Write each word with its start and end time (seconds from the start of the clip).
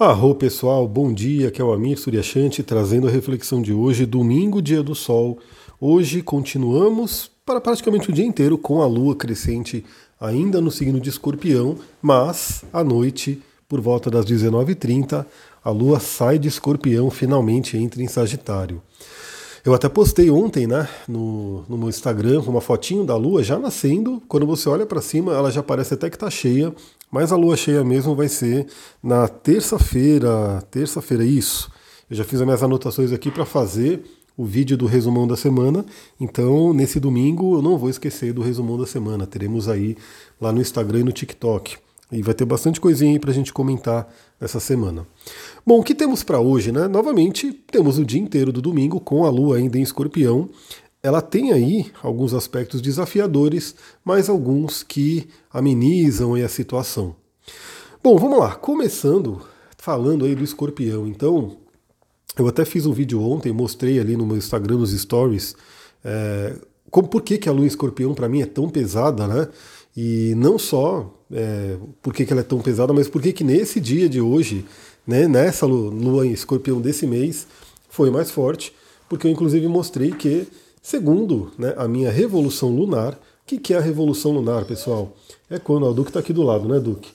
Arro 0.00 0.34
pessoal, 0.34 0.88
bom 0.88 1.12
dia, 1.12 1.50
que 1.50 1.60
é 1.60 1.64
o 1.64 1.74
Amir 1.74 1.98
Suryashanti 1.98 2.62
trazendo 2.62 3.06
a 3.06 3.10
reflexão 3.10 3.60
de 3.60 3.70
hoje, 3.70 4.06
domingo, 4.06 4.62
dia 4.62 4.82
do 4.82 4.94
sol. 4.94 5.38
Hoje 5.78 6.22
continuamos 6.22 7.30
para 7.44 7.60
praticamente 7.60 8.08
o 8.08 8.12
dia 8.14 8.24
inteiro 8.24 8.56
com 8.56 8.80
a 8.80 8.86
lua 8.86 9.14
crescente 9.14 9.84
ainda 10.18 10.58
no 10.58 10.70
signo 10.70 10.98
de 10.98 11.10
escorpião, 11.10 11.76
mas 12.00 12.64
à 12.72 12.82
noite, 12.82 13.42
por 13.68 13.78
volta 13.82 14.10
das 14.10 14.24
19h30, 14.24 15.26
a 15.62 15.70
lua 15.70 16.00
sai 16.00 16.38
de 16.38 16.48
escorpião, 16.48 17.10
finalmente 17.10 17.76
entra 17.76 18.02
em 18.02 18.08
Sagitário. 18.08 18.80
Eu 19.62 19.74
até 19.74 19.86
postei 19.86 20.30
ontem, 20.30 20.66
né, 20.66 20.88
no, 21.06 21.66
no 21.68 21.76
meu 21.76 21.90
Instagram, 21.90 22.40
uma 22.46 22.62
fotinho 22.62 23.04
da 23.04 23.16
lua 23.16 23.42
já 23.42 23.58
nascendo. 23.58 24.22
Quando 24.26 24.46
você 24.46 24.66
olha 24.70 24.86
para 24.86 25.02
cima, 25.02 25.34
ela 25.34 25.50
já 25.50 25.62
parece 25.62 25.92
até 25.92 26.08
que 26.08 26.16
está 26.16 26.30
cheia, 26.30 26.74
mas 27.10 27.32
a 27.32 27.36
lua 27.36 27.56
cheia 27.56 27.82
mesmo 27.84 28.14
vai 28.14 28.28
ser 28.28 28.66
na 29.02 29.26
terça-feira. 29.26 30.62
Terça-feira, 30.70 31.24
isso. 31.24 31.70
Eu 32.08 32.16
já 32.16 32.24
fiz 32.24 32.40
as 32.40 32.46
minhas 32.46 32.62
anotações 32.62 33.12
aqui 33.12 33.30
para 33.30 33.44
fazer 33.44 34.02
o 34.36 34.44
vídeo 34.44 34.76
do 34.76 34.86
resumão 34.86 35.26
da 35.26 35.36
semana. 35.36 35.84
Então, 36.18 36.72
nesse 36.72 36.98
domingo, 36.98 37.56
eu 37.56 37.62
não 37.62 37.76
vou 37.76 37.90
esquecer 37.90 38.32
do 38.32 38.42
resumão 38.42 38.78
da 38.78 38.86
semana. 38.86 39.26
Teremos 39.26 39.68
aí 39.68 39.96
lá 40.40 40.52
no 40.52 40.60
Instagram 40.60 41.00
e 41.00 41.04
no 41.04 41.12
TikTok. 41.12 41.76
E 42.12 42.22
vai 42.22 42.34
ter 42.34 42.44
bastante 42.44 42.80
coisinha 42.80 43.12
aí 43.12 43.18
para 43.18 43.30
a 43.30 43.34
gente 43.34 43.52
comentar 43.52 44.12
essa 44.40 44.58
semana. 44.58 45.06
Bom, 45.64 45.78
o 45.78 45.82
que 45.84 45.94
temos 45.94 46.24
para 46.24 46.40
hoje, 46.40 46.72
né? 46.72 46.88
Novamente, 46.88 47.52
temos 47.52 47.98
o 47.98 48.04
dia 48.04 48.20
inteiro 48.20 48.50
do 48.50 48.60
domingo 48.60 48.98
com 48.98 49.24
a 49.24 49.30
lua 49.30 49.58
ainda 49.58 49.78
em 49.78 49.82
escorpião. 49.82 50.48
Ela 51.02 51.22
tem 51.22 51.52
aí 51.52 51.90
alguns 52.02 52.34
aspectos 52.34 52.82
desafiadores, 52.82 53.74
mas 54.04 54.28
alguns 54.28 54.82
que 54.82 55.28
amenizam 55.52 56.34
a 56.34 56.48
situação. 56.48 57.16
Bom, 58.02 58.18
vamos 58.18 58.38
lá. 58.38 58.54
Começando 58.54 59.40
falando 59.80 60.26
aí 60.26 60.34
do 60.34 60.44
escorpião. 60.44 61.06
Então, 61.06 61.56
eu 62.38 62.46
até 62.46 62.64
fiz 62.64 62.84
um 62.84 62.92
vídeo 62.92 63.22
ontem, 63.22 63.50
mostrei 63.50 63.98
ali 63.98 64.16
no 64.16 64.26
meu 64.26 64.36
Instagram, 64.36 64.76
nos 64.76 64.92
stories, 64.92 65.56
é, 66.04 66.54
como, 66.90 67.08
por 67.08 67.22
que, 67.22 67.38
que 67.38 67.48
a 67.48 67.52
lua 67.52 67.66
escorpião 67.66 68.14
para 68.14 68.28
mim 68.28 68.42
é 68.42 68.46
tão 68.46 68.68
pesada, 68.68 69.26
né? 69.26 69.48
E 69.96 70.34
não 70.36 70.58
só 70.58 71.14
é, 71.32 71.76
por 72.02 72.12
que, 72.12 72.24
que 72.24 72.32
ela 72.32 72.40
é 72.40 72.44
tão 72.44 72.60
pesada, 72.60 72.92
mas 72.92 73.08
por 73.08 73.22
que, 73.22 73.32
que 73.32 73.44
nesse 73.44 73.80
dia 73.80 74.08
de 74.08 74.20
hoje, 74.20 74.66
né, 75.06 75.26
nessa 75.26 75.66
lua 75.66 76.26
em 76.26 76.32
escorpião 76.32 76.80
desse 76.80 77.06
mês, 77.06 77.46
foi 77.88 78.10
mais 78.10 78.30
forte, 78.30 78.72
porque 79.08 79.26
eu 79.26 79.30
inclusive 79.30 79.66
mostrei 79.66 80.10
que, 80.12 80.46
segundo 80.82 81.52
né, 81.58 81.74
a 81.76 81.86
minha 81.86 82.10
revolução 82.10 82.70
lunar, 82.70 83.14
o 83.14 83.18
que, 83.46 83.58
que 83.58 83.74
é 83.74 83.78
a 83.78 83.80
revolução 83.80 84.32
lunar, 84.32 84.64
pessoal? 84.64 85.16
É 85.48 85.58
quando, 85.58 85.86
o 85.86 85.92
Duque 85.92 86.10
está 86.10 86.20
aqui 86.20 86.32
do 86.32 86.42
lado, 86.42 86.68
né, 86.68 86.78
Duque? 86.78 87.10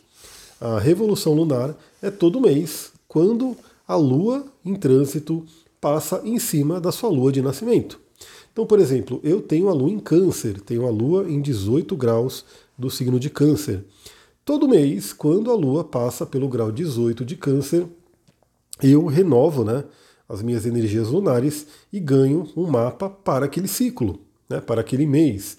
A 0.59 0.79
revolução 0.79 1.33
lunar 1.33 1.75
é 2.01 2.09
todo 2.09 2.41
mês, 2.41 2.91
quando 3.07 3.55
a 3.87 3.95
lua 3.95 4.45
em 4.63 4.75
trânsito 4.75 5.45
passa 5.79 6.21
em 6.23 6.39
cima 6.39 6.81
da 6.81 6.91
sua 6.91 7.09
lua 7.09 7.31
de 7.31 7.41
nascimento. 7.41 7.99
Então, 8.51 8.65
por 8.65 8.79
exemplo, 8.79 9.19
eu 9.23 9.41
tenho 9.41 9.69
a 9.69 9.73
lua 9.73 9.91
em 9.91 9.99
câncer, 9.99 10.61
tenho 10.61 10.87
a 10.87 10.89
lua 10.89 11.29
em 11.29 11.41
18 11.41 11.95
graus 11.95 12.45
do 12.77 12.89
signo 12.89 13.19
de 13.19 13.29
Câncer. 13.29 13.83
Todo 14.43 14.67
mês, 14.67 15.11
quando 15.11 15.49
a 15.49 15.55
Lua 15.55 15.83
passa 15.83 16.25
pelo 16.25 16.47
grau 16.47 16.71
18 16.71 17.25
de 17.25 17.35
Câncer, 17.35 17.85
eu 18.81 19.05
renovo 19.05 19.63
né, 19.63 19.83
as 20.27 20.41
minhas 20.41 20.65
energias 20.65 21.09
lunares 21.09 21.67
e 21.91 21.99
ganho 21.99 22.47
um 22.55 22.67
mapa 22.67 23.09
para 23.09 23.45
aquele 23.45 23.67
ciclo, 23.67 24.19
né, 24.49 24.59
para 24.59 24.81
aquele 24.81 25.05
mês. 25.05 25.57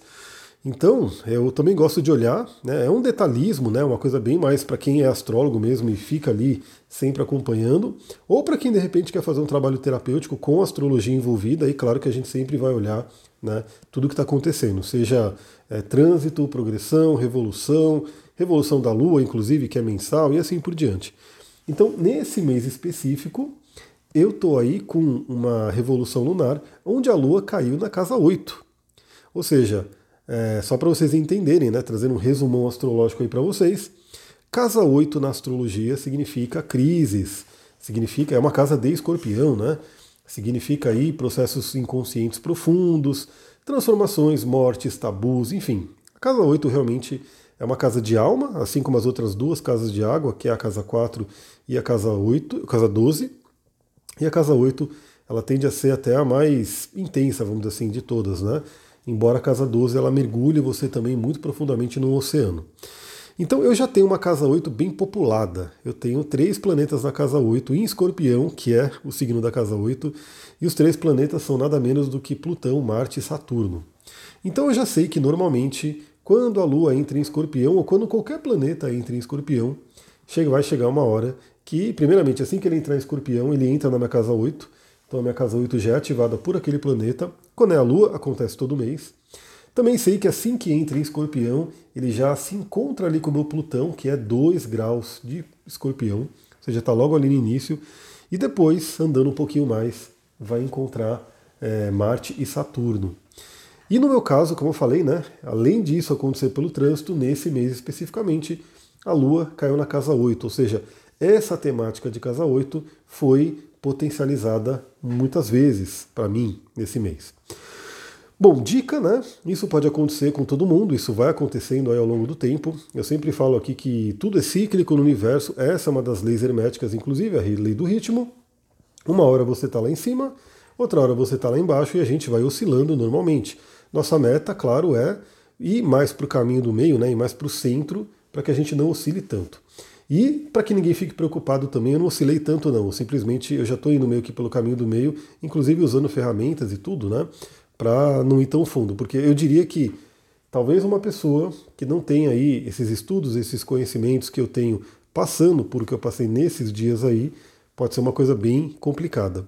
Então, 0.65 1.09
eu 1.25 1.49
também 1.49 1.73
gosto 1.73 2.01
de 2.01 2.11
olhar, 2.11 2.45
né, 2.63 2.85
é 2.85 2.89
um 2.89 3.01
detalhismo, 3.01 3.71
né, 3.71 3.83
uma 3.83 3.97
coisa 3.97 4.19
bem 4.19 4.37
mais 4.37 4.65
para 4.65 4.75
quem 4.75 5.01
é 5.01 5.07
astrólogo 5.07 5.59
mesmo 5.59 5.89
e 5.89 5.95
fica 5.95 6.31
ali 6.31 6.61
sempre 6.89 7.21
acompanhando, 7.21 7.95
ou 8.27 8.43
para 8.43 8.57
quem 8.57 8.71
de 8.71 8.79
repente 8.79 9.13
quer 9.13 9.21
fazer 9.21 9.39
um 9.39 9.45
trabalho 9.45 9.77
terapêutico 9.77 10.35
com 10.35 10.61
astrologia 10.61 11.15
envolvida, 11.15 11.69
e 11.69 11.73
claro 11.73 11.99
que 11.99 12.09
a 12.09 12.11
gente 12.11 12.27
sempre 12.27 12.57
vai 12.57 12.73
olhar 12.73 13.07
né, 13.41 13.63
tudo 13.91 14.05
o 14.05 14.07
que 14.09 14.13
está 14.13 14.23
acontecendo, 14.23 14.83
seja 14.83 15.33
é, 15.69 15.81
trânsito, 15.81 16.47
progressão, 16.49 17.15
revolução, 17.15 18.03
revolução 18.35 18.81
da 18.81 18.91
Lua, 18.91 19.21
inclusive, 19.21 19.67
que 19.67 19.79
é 19.79 19.81
mensal, 19.81 20.33
e 20.33 20.37
assim 20.37 20.59
por 20.59 20.75
diante. 20.75 21.13
Então, 21.67 21.93
nesse 21.97 22.41
mês 22.41 22.65
específico, 22.65 23.53
eu 24.17 24.31
estou 24.31 24.57
aí 24.57 24.79
com 24.79 25.25
uma 25.27 25.71
revolução 25.71 26.23
lunar 26.23 26.61
onde 26.85 27.09
a 27.09 27.15
Lua 27.15 27.41
caiu 27.41 27.77
na 27.77 27.89
casa 27.89 28.15
8. 28.15 28.65
Ou 29.33 29.43
seja, 29.43 29.87
é, 30.27 30.61
só 30.61 30.77
para 30.77 30.89
vocês 30.89 31.13
entenderem, 31.13 31.71
né, 31.71 31.81
trazendo 31.81 32.13
um 32.13 32.17
resumão 32.17 32.67
astrológico 32.67 33.23
aí 33.23 33.29
para 33.29 33.41
vocês, 33.41 33.91
casa 34.51 34.83
8 34.83 35.19
na 35.19 35.29
astrologia 35.29 35.95
significa 35.95 36.61
crises, 36.61 37.45
significa, 37.79 38.35
é 38.35 38.39
uma 38.39 38.51
casa 38.51 38.77
de 38.77 38.91
escorpião, 38.91 39.55
né? 39.55 39.77
Significa 40.25 40.89
aí 40.89 41.13
processos 41.13 41.73
inconscientes 41.75 42.37
profundos, 42.37 43.29
transformações, 43.65 44.43
mortes, 44.43 44.97
tabus, 44.97 45.53
enfim. 45.53 45.87
A 46.13 46.19
casa 46.19 46.41
8 46.41 46.67
realmente 46.67 47.21
é 47.59 47.65
uma 47.65 47.77
casa 47.77 48.01
de 48.01 48.17
alma, 48.17 48.61
assim 48.61 48.83
como 48.83 48.97
as 48.97 49.05
outras 49.05 49.33
duas 49.33 49.61
casas 49.61 49.91
de 49.91 50.03
água, 50.03 50.33
que 50.33 50.49
é 50.49 50.51
a 50.51 50.57
casa 50.57 50.83
4 50.83 51.25
e 51.67 51.77
a 51.77 51.81
casa 51.81 52.11
8, 52.11 52.63
a 52.63 52.67
casa 52.67 52.89
12. 52.89 53.31
E 54.19 54.25
a 54.25 54.31
casa 54.31 54.53
8, 54.53 54.89
ela 55.29 55.41
tende 55.41 55.67
a 55.67 55.71
ser 55.71 55.91
até 55.91 56.15
a 56.15 56.25
mais 56.25 56.89
intensa, 56.95 57.43
vamos 57.43 57.61
dizer 57.61 57.75
assim, 57.75 57.89
de 57.89 58.01
todas, 58.01 58.41
né? 58.41 58.61
Embora 59.05 59.37
a 59.37 59.41
casa 59.41 59.65
12 59.65 59.97
ela 59.97 60.11
mergulhe 60.11 60.59
você 60.59 60.87
também 60.87 61.15
muito 61.15 61.39
profundamente 61.39 61.99
no 61.99 62.13
oceano. 62.13 62.65
Então 63.39 63.63
eu 63.63 63.75
já 63.75 63.87
tenho 63.87 64.07
uma 64.07 64.17
casa 64.17 64.47
8 64.47 64.69
bem 64.69 64.89
populada. 64.89 65.71
Eu 65.85 65.93
tenho 65.93 66.23
três 66.23 66.57
planetas 66.57 67.03
na 67.03 67.11
casa 67.11 67.37
8 67.37 67.75
em 67.75 67.83
escorpião, 67.83 68.49
que 68.49 68.73
é 68.73 68.91
o 69.05 69.11
signo 69.11 69.39
da 69.39 69.51
casa 69.51 69.75
8, 69.75 70.11
e 70.59 70.65
os 70.65 70.73
três 70.73 70.95
planetas 70.95 71.43
são 71.43 71.57
nada 71.57 71.79
menos 71.79 72.09
do 72.09 72.19
que 72.19 72.35
Plutão, 72.35 72.81
Marte 72.81 73.19
e 73.19 73.23
Saturno. 73.23 73.83
Então 74.43 74.65
eu 74.65 74.73
já 74.73 74.85
sei 74.85 75.07
que 75.07 75.19
normalmente, 75.19 76.03
quando 76.23 76.59
a 76.59 76.65
Lua 76.65 76.95
entra 76.95 77.17
em 77.17 77.21
escorpião, 77.21 77.75
ou 77.75 77.83
quando 77.83 78.07
qualquer 78.07 78.39
planeta 78.39 78.91
entra 78.91 79.15
em 79.15 79.19
escorpião, 79.19 79.77
vai 80.49 80.63
chegar 80.63 80.87
uma 80.87 81.03
hora 81.03 81.37
que, 81.67 81.91
primeiramente, 81.91 82.41
assim 82.41 82.59
que 82.59 82.67
ele 82.69 82.77
entrar 82.77 82.95
em 82.95 82.97
escorpião, 82.97 83.53
ele 83.53 83.67
entra 83.67 83.89
na 83.89 83.97
minha 83.97 84.07
casa 84.07 84.31
8. 84.31 84.69
Então 85.05 85.19
a 85.19 85.21
minha 85.21 85.33
casa 85.33 85.57
8 85.57 85.77
já 85.77 85.91
é 85.91 85.95
ativada 85.97 86.37
por 86.37 86.55
aquele 86.55 86.79
planeta. 86.79 87.29
Quando 87.53 87.73
é 87.73 87.75
a 87.75 87.81
Lua, 87.81 88.15
acontece 88.15 88.55
todo 88.55 88.73
mês. 88.73 89.13
Também 89.75 89.97
sei 89.97 90.17
que 90.17 90.29
assim 90.29 90.57
que 90.57 90.71
entra 90.71 90.97
em 90.97 91.01
escorpião, 91.01 91.67
ele 91.93 92.09
já 92.09 92.33
se 92.37 92.55
encontra 92.55 93.07
ali 93.07 93.19
com 93.19 93.29
o 93.31 93.33
meu 93.33 93.43
Plutão, 93.43 93.91
que 93.91 94.07
é 94.07 94.15
2 94.15 94.65
graus 94.65 95.19
de 95.21 95.43
escorpião, 95.67 96.19
ou 96.19 96.29
seja, 96.61 96.79
está 96.79 96.93
logo 96.93 97.17
ali 97.17 97.27
no 97.27 97.35
início, 97.35 97.77
e 98.31 98.37
depois, 98.37 98.97
andando 99.01 99.29
um 99.29 99.35
pouquinho 99.35 99.65
mais, 99.65 100.09
vai 100.39 100.63
encontrar 100.63 101.21
é, 101.59 101.91
Marte 101.91 102.33
e 102.39 102.45
Saturno. 102.45 103.13
E 103.89 103.99
no 103.99 104.07
meu 104.07 104.21
caso, 104.21 104.55
como 104.55 104.69
eu 104.69 104.73
falei, 104.73 105.03
né, 105.03 105.21
além 105.43 105.83
disso 105.83 106.13
acontecer 106.13 106.49
pelo 106.49 106.69
trânsito, 106.69 107.13
nesse 107.13 107.51
mês 107.51 107.73
especificamente, 107.73 108.63
a 109.05 109.11
Lua 109.11 109.51
caiu 109.57 109.75
na 109.75 109.85
casa 109.85 110.13
8, 110.13 110.45
ou 110.45 110.49
seja, 110.49 110.81
essa 111.19 111.57
temática 111.57 112.09
de 112.09 112.19
casa 112.19 112.45
8 112.45 112.83
foi 113.05 113.63
potencializada 113.81 114.83
muitas 115.01 115.49
vezes 115.49 116.07
para 116.13 116.27
mim 116.27 116.59
nesse 116.75 116.99
mês. 116.99 117.33
Bom, 118.39 118.61
dica, 118.61 118.99
né? 118.99 119.23
Isso 119.43 119.67
pode 119.67 119.87
acontecer 119.87 120.31
com 120.31 120.45
todo 120.45 120.65
mundo, 120.65 120.93
isso 120.93 121.11
vai 121.11 121.29
acontecendo 121.29 121.91
aí 121.91 121.97
ao 121.97 122.05
longo 122.05 122.27
do 122.27 122.35
tempo. 122.35 122.75
Eu 122.93 123.03
sempre 123.03 123.31
falo 123.31 123.57
aqui 123.57 123.73
que 123.73 124.15
tudo 124.19 124.37
é 124.37 124.43
cíclico 124.43 124.95
no 124.95 125.01
universo, 125.01 125.55
essa 125.57 125.89
é 125.89 125.91
uma 125.91 126.03
das 126.03 126.21
leis 126.21 126.43
herméticas, 126.43 126.93
inclusive 126.93 127.35
a 127.35 127.41
lei 127.41 127.73
do 127.73 127.83
ritmo. 127.83 128.31
Uma 129.07 129.23
hora 129.23 129.43
você 129.43 129.65
está 129.65 129.79
lá 129.79 129.89
em 129.89 129.95
cima, 129.95 130.35
outra 130.77 130.99
hora 130.99 131.15
você 131.15 131.33
está 131.33 131.49
lá 131.49 131.57
embaixo 131.57 131.97
e 131.97 131.99
a 131.99 132.05
gente 132.05 132.29
vai 132.29 132.43
oscilando 132.43 132.95
normalmente. 132.95 133.57
Nossa 133.91 134.19
meta, 134.19 134.53
claro, 134.53 134.95
é 134.95 135.17
ir 135.59 135.81
mais 135.81 136.13
para 136.13 136.25
o 136.25 136.29
caminho 136.29 136.61
do 136.61 136.71
meio, 136.71 136.99
né? 136.99 137.09
E 137.09 137.15
mais 137.15 137.33
para 137.33 137.47
o 137.47 137.49
centro, 137.49 138.07
para 138.31 138.43
que 138.43 138.51
a 138.51 138.53
gente 138.53 138.75
não 138.75 138.89
oscile 138.89 139.21
tanto. 139.21 139.59
E 140.09 140.47
para 140.53 140.63
que 140.63 140.73
ninguém 140.73 140.93
fique 140.93 141.13
preocupado 141.13 141.67
também, 141.67 141.93
eu 141.93 141.99
não 141.99 142.05
oscilei 142.05 142.39
tanto 142.39 142.71
não, 142.71 142.91
simplesmente 142.91 143.53
eu 143.53 143.65
já 143.65 143.75
estou 143.75 143.91
indo 143.91 144.07
meio 144.07 144.21
que 144.21 144.31
pelo 144.31 144.49
caminho 144.49 144.75
do 144.75 144.87
meio, 144.87 145.15
inclusive 145.43 145.83
usando 145.83 146.07
ferramentas 146.07 146.71
e 146.71 146.77
tudo, 146.77 147.09
né? 147.09 147.27
para 147.77 148.23
não 148.23 148.41
ir 148.41 148.47
tão 148.47 148.65
fundo, 148.65 148.95
porque 148.95 149.17
eu 149.17 149.33
diria 149.33 149.65
que 149.65 149.93
talvez 150.49 150.83
uma 150.83 150.99
pessoa 150.99 151.53
que 151.75 151.85
não 151.85 152.01
tenha 152.01 152.31
aí 152.31 152.67
esses 152.67 152.89
estudos, 152.89 153.35
esses 153.35 153.63
conhecimentos 153.63 154.29
que 154.29 154.41
eu 154.41 154.47
tenho 154.47 154.81
passando 155.13 155.63
por 155.63 155.83
o 155.83 155.85
que 155.85 155.93
eu 155.93 155.99
passei 155.99 156.27
nesses 156.27 156.73
dias 156.73 157.03
aí, 157.03 157.31
pode 157.75 157.93
ser 157.93 158.01
uma 158.01 158.11
coisa 158.11 158.35
bem 158.35 158.75
complicada. 158.79 159.47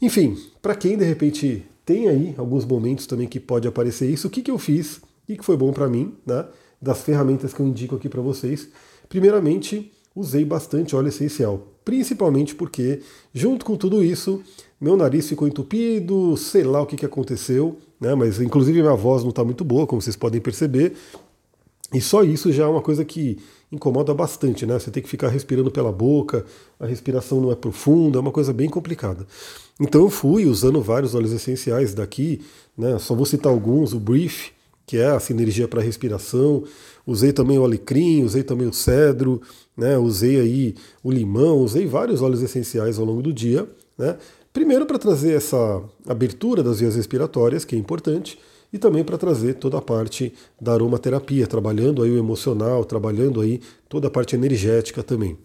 Enfim, 0.00 0.36
para 0.62 0.74
quem 0.74 0.96
de 0.96 1.04
repente 1.04 1.64
tem 1.84 2.08
aí 2.08 2.34
alguns 2.38 2.64
momentos 2.64 3.06
também 3.06 3.28
que 3.28 3.40
pode 3.40 3.68
aparecer 3.68 4.08
isso, 4.08 4.28
o 4.28 4.30
que, 4.30 4.42
que 4.42 4.50
eu 4.50 4.58
fiz 4.58 5.00
e 5.28 5.36
que 5.36 5.44
foi 5.44 5.56
bom 5.56 5.72
para 5.72 5.88
mim, 5.88 6.14
né? 6.26 6.46
Das 6.80 7.02
ferramentas 7.02 7.52
que 7.52 7.60
eu 7.60 7.66
indico 7.66 7.96
aqui 7.96 8.08
para 8.08 8.20
vocês. 8.20 8.68
Primeiramente, 9.08 9.92
usei 10.14 10.44
bastante 10.44 10.96
óleo 10.96 11.08
essencial, 11.08 11.66
principalmente 11.84 12.54
porque, 12.54 13.00
junto 13.32 13.64
com 13.64 13.76
tudo 13.76 14.02
isso, 14.02 14.42
meu 14.80 14.96
nariz 14.96 15.28
ficou 15.28 15.48
entupido, 15.48 16.36
sei 16.36 16.64
lá 16.64 16.82
o 16.82 16.86
que, 16.86 16.96
que 16.96 17.06
aconteceu, 17.06 17.78
né? 18.00 18.14
mas 18.14 18.40
inclusive 18.40 18.80
minha 18.80 18.94
voz 18.94 19.22
não 19.22 19.30
está 19.30 19.44
muito 19.44 19.64
boa, 19.64 19.86
como 19.86 20.02
vocês 20.02 20.16
podem 20.16 20.40
perceber. 20.40 20.94
E 21.92 22.00
só 22.00 22.22
isso 22.22 22.52
já 22.52 22.64
é 22.64 22.66
uma 22.66 22.82
coisa 22.82 23.04
que 23.04 23.38
incomoda 23.72 24.12
bastante, 24.12 24.66
né? 24.66 24.78
Você 24.78 24.90
tem 24.90 25.02
que 25.02 25.08
ficar 25.08 25.28
respirando 25.28 25.70
pela 25.70 25.90
boca, 25.90 26.44
a 26.78 26.86
respiração 26.86 27.40
não 27.40 27.50
é 27.50 27.54
profunda, 27.54 28.18
é 28.18 28.20
uma 28.20 28.30
coisa 28.30 28.52
bem 28.52 28.68
complicada. 28.68 29.26
Então 29.80 30.02
eu 30.02 30.10
fui 30.10 30.44
usando 30.44 30.82
vários 30.82 31.14
óleos 31.14 31.32
essenciais 31.32 31.94
daqui, 31.94 32.42
né? 32.76 32.98
Só 32.98 33.14
vou 33.14 33.24
citar 33.24 33.50
alguns, 33.50 33.94
o 33.94 34.00
Brief, 34.00 34.50
que 34.88 34.96
é 34.96 35.04
a 35.04 35.20
sinergia 35.20 35.68
para 35.68 35.82
respiração. 35.82 36.64
Usei 37.06 37.30
também 37.30 37.58
o 37.58 37.64
alecrim, 37.64 38.24
usei 38.24 38.42
também 38.42 38.66
o 38.66 38.72
cedro, 38.72 39.42
né? 39.76 39.98
Usei 39.98 40.40
aí 40.40 40.74
o 41.04 41.12
limão, 41.12 41.58
usei 41.58 41.86
vários 41.86 42.22
óleos 42.22 42.42
essenciais 42.42 42.98
ao 42.98 43.04
longo 43.04 43.20
do 43.20 43.30
dia, 43.30 43.68
né? 43.98 44.16
Primeiro 44.50 44.86
para 44.86 44.98
trazer 44.98 45.34
essa 45.34 45.82
abertura 46.06 46.62
das 46.62 46.80
vias 46.80 46.96
respiratórias, 46.96 47.66
que 47.66 47.76
é 47.76 47.78
importante, 47.78 48.38
e 48.72 48.78
também 48.78 49.04
para 49.04 49.18
trazer 49.18 49.54
toda 49.54 49.76
a 49.76 49.82
parte 49.82 50.32
da 50.58 50.72
aromaterapia, 50.72 51.46
trabalhando 51.46 52.02
aí 52.02 52.10
o 52.10 52.18
emocional, 52.18 52.82
trabalhando 52.82 53.42
aí 53.42 53.60
toda 53.90 54.08
a 54.08 54.10
parte 54.10 54.34
energética 54.34 55.02
também. 55.02 55.36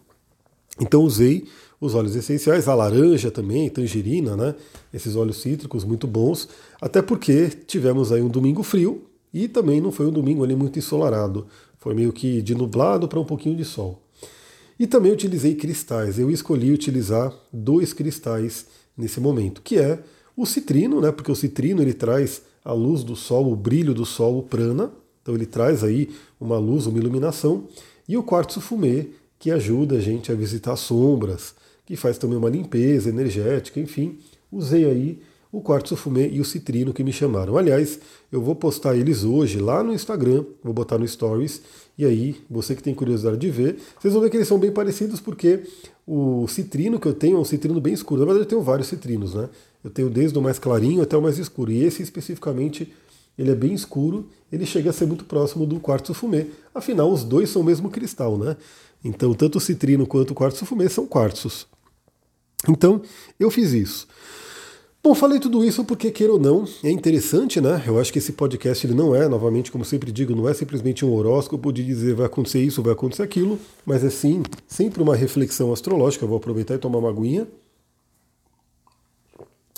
Então 0.80 1.02
usei 1.02 1.44
os 1.78 1.94
óleos 1.94 2.16
essenciais, 2.16 2.66
a 2.66 2.74
laranja 2.74 3.30
também, 3.30 3.68
tangerina, 3.68 4.34
né? 4.38 4.54
Esses 4.92 5.14
óleos 5.16 5.42
cítricos 5.42 5.84
muito 5.84 6.06
bons, 6.06 6.48
até 6.80 7.02
porque 7.02 7.50
tivemos 7.66 8.10
aí 8.10 8.22
um 8.22 8.28
domingo 8.28 8.62
frio 8.62 9.02
e 9.34 9.48
também 9.48 9.80
não 9.80 9.90
foi 9.90 10.06
um 10.06 10.12
domingo 10.12 10.44
ali 10.44 10.54
muito 10.54 10.78
ensolarado, 10.78 11.48
foi 11.80 11.92
meio 11.92 12.12
que 12.12 12.40
de 12.40 12.54
nublado 12.54 13.08
para 13.08 13.18
um 13.18 13.24
pouquinho 13.24 13.56
de 13.56 13.64
sol. 13.64 14.00
E 14.78 14.86
também 14.86 15.10
utilizei 15.10 15.56
cristais. 15.56 16.18
Eu 16.18 16.30
escolhi 16.30 16.72
utilizar 16.72 17.34
dois 17.52 17.92
cristais 17.92 18.66
nesse 18.96 19.20
momento, 19.20 19.60
que 19.60 19.76
é 19.76 19.98
o 20.36 20.46
citrino, 20.46 21.00
né? 21.00 21.10
Porque 21.10 21.30
o 21.30 21.36
citrino 21.36 21.82
ele 21.82 21.92
traz 21.92 22.42
a 22.64 22.72
luz 22.72 23.02
do 23.02 23.16
sol, 23.16 23.52
o 23.52 23.56
brilho 23.56 23.92
do 23.92 24.06
sol, 24.06 24.38
o 24.38 24.42
prana. 24.42 24.92
Então 25.20 25.34
ele 25.34 25.46
traz 25.46 25.82
aí 25.82 26.10
uma 26.40 26.58
luz, 26.58 26.86
uma 26.86 26.98
iluminação. 26.98 27.64
E 28.08 28.16
o 28.16 28.22
quartzo 28.22 28.60
fumê, 28.60 29.08
que 29.38 29.50
ajuda 29.50 29.96
a 29.96 30.00
gente 30.00 30.30
a 30.30 30.34
visitar 30.34 30.76
sombras, 30.76 31.54
que 31.84 31.96
faz 31.96 32.18
também 32.18 32.38
uma 32.38 32.48
limpeza 32.48 33.08
energética, 33.08 33.80
enfim. 33.80 34.18
Usei 34.50 34.84
aí 34.84 35.18
o 35.54 35.60
quartzo 35.60 35.94
fumê 35.94 36.28
e 36.28 36.40
o 36.40 36.44
citrino 36.44 36.92
que 36.92 37.04
me 37.04 37.12
chamaram. 37.12 37.56
Aliás, 37.56 38.00
eu 38.32 38.42
vou 38.42 38.56
postar 38.56 38.96
eles 38.96 39.22
hoje 39.22 39.60
lá 39.60 39.84
no 39.84 39.94
Instagram, 39.94 40.44
vou 40.62 40.74
botar 40.74 40.98
no 40.98 41.06
Stories, 41.06 41.62
e 41.96 42.04
aí, 42.04 42.36
você 42.50 42.74
que 42.74 42.82
tem 42.82 42.92
curiosidade 42.92 43.36
de 43.36 43.48
ver, 43.50 43.78
vocês 44.00 44.12
vão 44.12 44.20
ver 44.20 44.30
que 44.30 44.36
eles 44.36 44.48
são 44.48 44.58
bem 44.58 44.72
parecidos 44.72 45.20
porque 45.20 45.62
o 46.04 46.48
citrino 46.48 46.98
que 46.98 47.06
eu 47.06 47.14
tenho 47.14 47.36
é 47.36 47.40
um 47.40 47.44
citrino 47.44 47.80
bem 47.80 47.94
escuro. 47.94 48.22
Na 48.22 48.26
verdade, 48.26 48.46
eu 48.46 48.48
tenho 48.48 48.62
vários 48.62 48.88
citrinos, 48.88 49.34
né? 49.34 49.48
Eu 49.84 49.90
tenho 49.90 50.10
desde 50.10 50.36
o 50.36 50.42
mais 50.42 50.58
clarinho 50.58 51.02
até 51.02 51.16
o 51.16 51.22
mais 51.22 51.38
escuro. 51.38 51.70
E 51.70 51.84
esse 51.84 52.02
especificamente, 52.02 52.92
ele 53.38 53.52
é 53.52 53.54
bem 53.54 53.72
escuro, 53.72 54.28
ele 54.50 54.66
chega 54.66 54.90
a 54.90 54.92
ser 54.92 55.06
muito 55.06 55.24
próximo 55.24 55.64
do 55.64 55.78
quartzo 55.78 56.12
fumê. 56.12 56.46
Afinal, 56.74 57.12
os 57.12 57.22
dois 57.22 57.48
são 57.48 57.62
o 57.62 57.64
mesmo 57.64 57.88
cristal, 57.88 58.36
né? 58.36 58.56
Então, 59.04 59.32
tanto 59.34 59.58
o 59.58 59.60
citrino 59.60 60.04
quanto 60.04 60.32
o 60.32 60.34
quartzo 60.34 60.66
fumê 60.66 60.88
são 60.88 61.06
quartzos. 61.06 61.68
Então, 62.68 63.02
eu 63.38 63.52
fiz 63.52 63.72
isso. 63.72 64.08
Bom, 65.04 65.14
falei 65.14 65.38
tudo 65.38 65.62
isso 65.62 65.84
porque, 65.84 66.10
queira 66.10 66.32
ou 66.32 66.40
não, 66.40 66.64
é 66.82 66.90
interessante, 66.90 67.60
né? 67.60 67.84
Eu 67.86 68.00
acho 68.00 68.10
que 68.10 68.18
esse 68.18 68.32
podcast 68.32 68.86
ele 68.86 68.94
não 68.94 69.14
é, 69.14 69.28
novamente, 69.28 69.70
como 69.70 69.84
sempre 69.84 70.10
digo, 70.10 70.34
não 70.34 70.48
é 70.48 70.54
simplesmente 70.54 71.04
um 71.04 71.12
horóscopo 71.12 71.70
de 71.70 71.84
dizer 71.84 72.14
vai 72.14 72.24
acontecer 72.24 72.62
isso, 72.62 72.82
vai 72.82 72.94
acontecer 72.94 73.22
aquilo, 73.22 73.60
mas 73.84 74.02
é 74.02 74.08
sim 74.08 74.42
sempre 74.66 75.02
uma 75.02 75.14
reflexão 75.14 75.74
astrológica. 75.74 76.24
Eu 76.24 76.28
vou 76.30 76.38
aproveitar 76.38 76.76
e 76.76 76.78
tomar 76.78 77.00
uma 77.00 77.10
aguinha. 77.10 77.46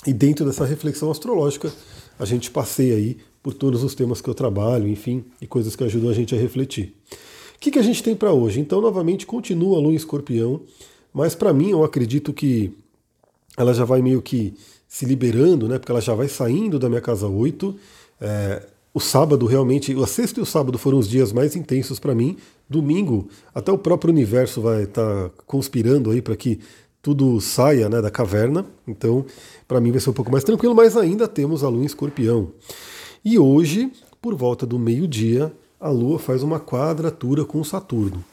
E 0.05 0.13
dentro 0.13 0.45
dessa 0.45 0.63
reflexão 0.63 1.11
astrológica, 1.11 1.73
a 2.17 2.23
gente 2.23 2.49
passeia 2.49 2.95
aí 2.95 3.17
por 3.43 3.53
todos 3.53 3.83
os 3.83 3.93
temas 3.93 4.21
que 4.21 4.29
eu 4.29 4.33
trabalho, 4.33 4.87
enfim, 4.87 5.25
e 5.41 5.45
coisas 5.45 5.75
que 5.75 5.83
ajudam 5.83 6.09
a 6.09 6.13
gente 6.13 6.33
a 6.33 6.37
refletir. 6.37 6.95
O 7.53 7.59
que, 7.59 7.71
que 7.71 7.79
a 7.79 7.83
gente 7.83 8.01
tem 8.01 8.15
para 8.15 8.31
hoje? 8.31 8.61
Então, 8.61 8.79
novamente, 8.79 9.25
continua 9.25 9.77
a 9.77 9.81
lua 9.81 9.91
em 9.91 9.97
escorpião, 9.97 10.61
mas 11.11 11.35
para 11.35 11.51
mim, 11.51 11.71
eu 11.71 11.83
acredito 11.83 12.31
que 12.31 12.71
ela 13.57 13.73
já 13.73 13.83
vai 13.83 14.01
meio 14.01 14.21
que 14.21 14.53
se 14.87 15.05
liberando, 15.05 15.67
né? 15.67 15.77
Porque 15.77 15.91
ela 15.91 16.01
já 16.01 16.13
vai 16.13 16.27
saindo 16.27 16.79
da 16.79 16.87
minha 16.87 17.01
casa 17.01 17.27
8. 17.27 17.75
É, 18.21 18.63
o 18.93 18.99
sábado 18.99 19.45
realmente, 19.45 19.93
a 20.01 20.07
sexta 20.07 20.39
e 20.39 20.43
o 20.43 20.45
sábado 20.45 20.77
foram 20.77 20.97
os 20.97 21.07
dias 21.07 21.31
mais 21.31 21.55
intensos 21.55 21.99
para 21.99 22.15
mim. 22.15 22.37
Domingo, 22.69 23.27
até 23.53 23.71
o 23.71 23.77
próprio 23.77 24.11
universo 24.11 24.61
vai 24.61 24.83
estar 24.83 25.29
tá 25.29 25.31
conspirando 25.45 26.09
aí 26.11 26.21
para 26.21 26.35
que 26.35 26.59
tudo 27.01 27.39
saia 27.39 27.87
né, 27.89 28.01
da 28.01 28.09
caverna. 28.09 28.65
Então, 28.87 29.25
para 29.67 29.79
mim 29.79 29.91
vai 29.91 29.99
ser 29.99 30.09
um 30.09 30.13
pouco 30.13 30.31
mais 30.31 30.43
tranquilo, 30.43 30.73
mas 30.73 30.97
ainda 30.97 31.27
temos 31.27 31.63
a 31.63 31.69
lua 31.69 31.83
em 31.83 31.85
escorpião. 31.85 32.51
E 33.23 33.37
hoje, 33.37 33.91
por 34.21 34.35
volta 34.35 34.65
do 34.65 34.79
meio-dia, 34.79 35.53
a 35.79 35.89
lua 35.89 36.17
faz 36.17 36.41
uma 36.41 36.59
quadratura 36.59 37.45
com 37.45 37.63
Saturno. 37.63 38.23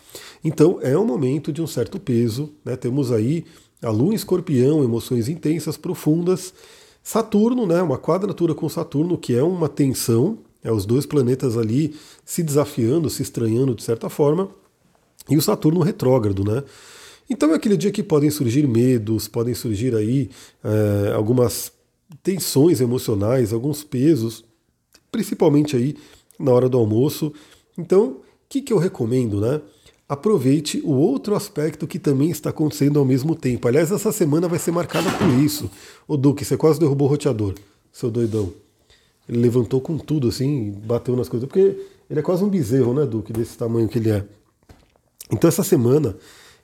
Então, 0.42 0.78
é 0.82 0.96
um 0.96 1.04
momento 1.04 1.52
de 1.52 1.60
um 1.60 1.66
certo 1.66 2.00
peso. 2.00 2.50
Né? 2.64 2.74
Temos 2.76 3.12
aí 3.12 3.44
a 3.84 3.90
Lua 3.90 4.12
em 4.12 4.16
Escorpião, 4.16 4.82
emoções 4.82 5.28
intensas, 5.28 5.76
profundas. 5.76 6.54
Saturno, 7.02 7.66
né, 7.66 7.82
uma 7.82 7.98
quadratura 7.98 8.54
com 8.54 8.68
Saturno, 8.68 9.18
que 9.18 9.34
é 9.34 9.42
uma 9.42 9.68
tensão, 9.68 10.38
é 10.62 10.72
os 10.72 10.86
dois 10.86 11.04
planetas 11.04 11.56
ali 11.56 11.94
se 12.24 12.42
desafiando, 12.42 13.10
se 13.10 13.22
estranhando 13.22 13.74
de 13.74 13.82
certa 13.82 14.08
forma, 14.08 14.48
e 15.28 15.36
o 15.36 15.42
Saturno 15.42 15.80
retrógrado, 15.80 16.42
né? 16.44 16.62
Então 17.28 17.52
é 17.52 17.54
aquele 17.54 17.76
dia 17.76 17.90
que 17.90 18.02
podem 18.02 18.30
surgir 18.30 18.66
medos, 18.66 19.28
podem 19.28 19.54
surgir 19.54 19.94
aí 19.94 20.30
é, 20.62 21.12
algumas 21.12 21.72
tensões 22.22 22.80
emocionais, 22.80 23.52
alguns 23.52 23.82
pesos, 23.82 24.44
principalmente 25.10 25.76
aí 25.76 25.96
na 26.38 26.52
hora 26.52 26.68
do 26.68 26.78
almoço. 26.78 27.32
Então, 27.78 28.04
o 28.04 28.20
que, 28.48 28.60
que 28.60 28.72
eu 28.72 28.78
recomendo, 28.78 29.40
né? 29.40 29.60
Aproveite 30.08 30.80
o 30.84 30.92
outro 30.92 31.34
aspecto 31.34 31.86
que 31.86 31.98
também 31.98 32.30
está 32.30 32.50
acontecendo 32.50 32.98
ao 32.98 33.04
mesmo 33.04 33.34
tempo. 33.34 33.66
Aliás, 33.66 33.90
essa 33.90 34.12
semana 34.12 34.46
vai 34.46 34.58
ser 34.58 34.70
marcada 34.70 35.10
por 35.12 35.28
isso. 35.42 35.70
O 36.06 36.16
Duque, 36.16 36.44
você 36.44 36.56
quase 36.56 36.78
derrubou 36.78 37.08
o 37.08 37.10
roteador, 37.10 37.54
seu 37.92 38.10
doidão. 38.10 38.52
Ele 39.28 39.38
levantou 39.38 39.80
com 39.80 39.96
tudo 39.96 40.28
assim, 40.28 40.72
bateu 40.84 41.16
nas 41.16 41.28
coisas, 41.28 41.48
porque 41.48 41.78
ele 42.10 42.20
é 42.20 42.22
quase 42.22 42.44
um 42.44 42.48
bezerro, 42.48 42.92
né, 42.92 43.06
Duque, 43.06 43.32
desse 43.32 43.56
tamanho 43.56 43.88
que 43.88 43.98
ele 43.98 44.10
é. 44.10 44.24
Então 45.32 45.48
essa 45.48 45.64
semana, 45.64 46.14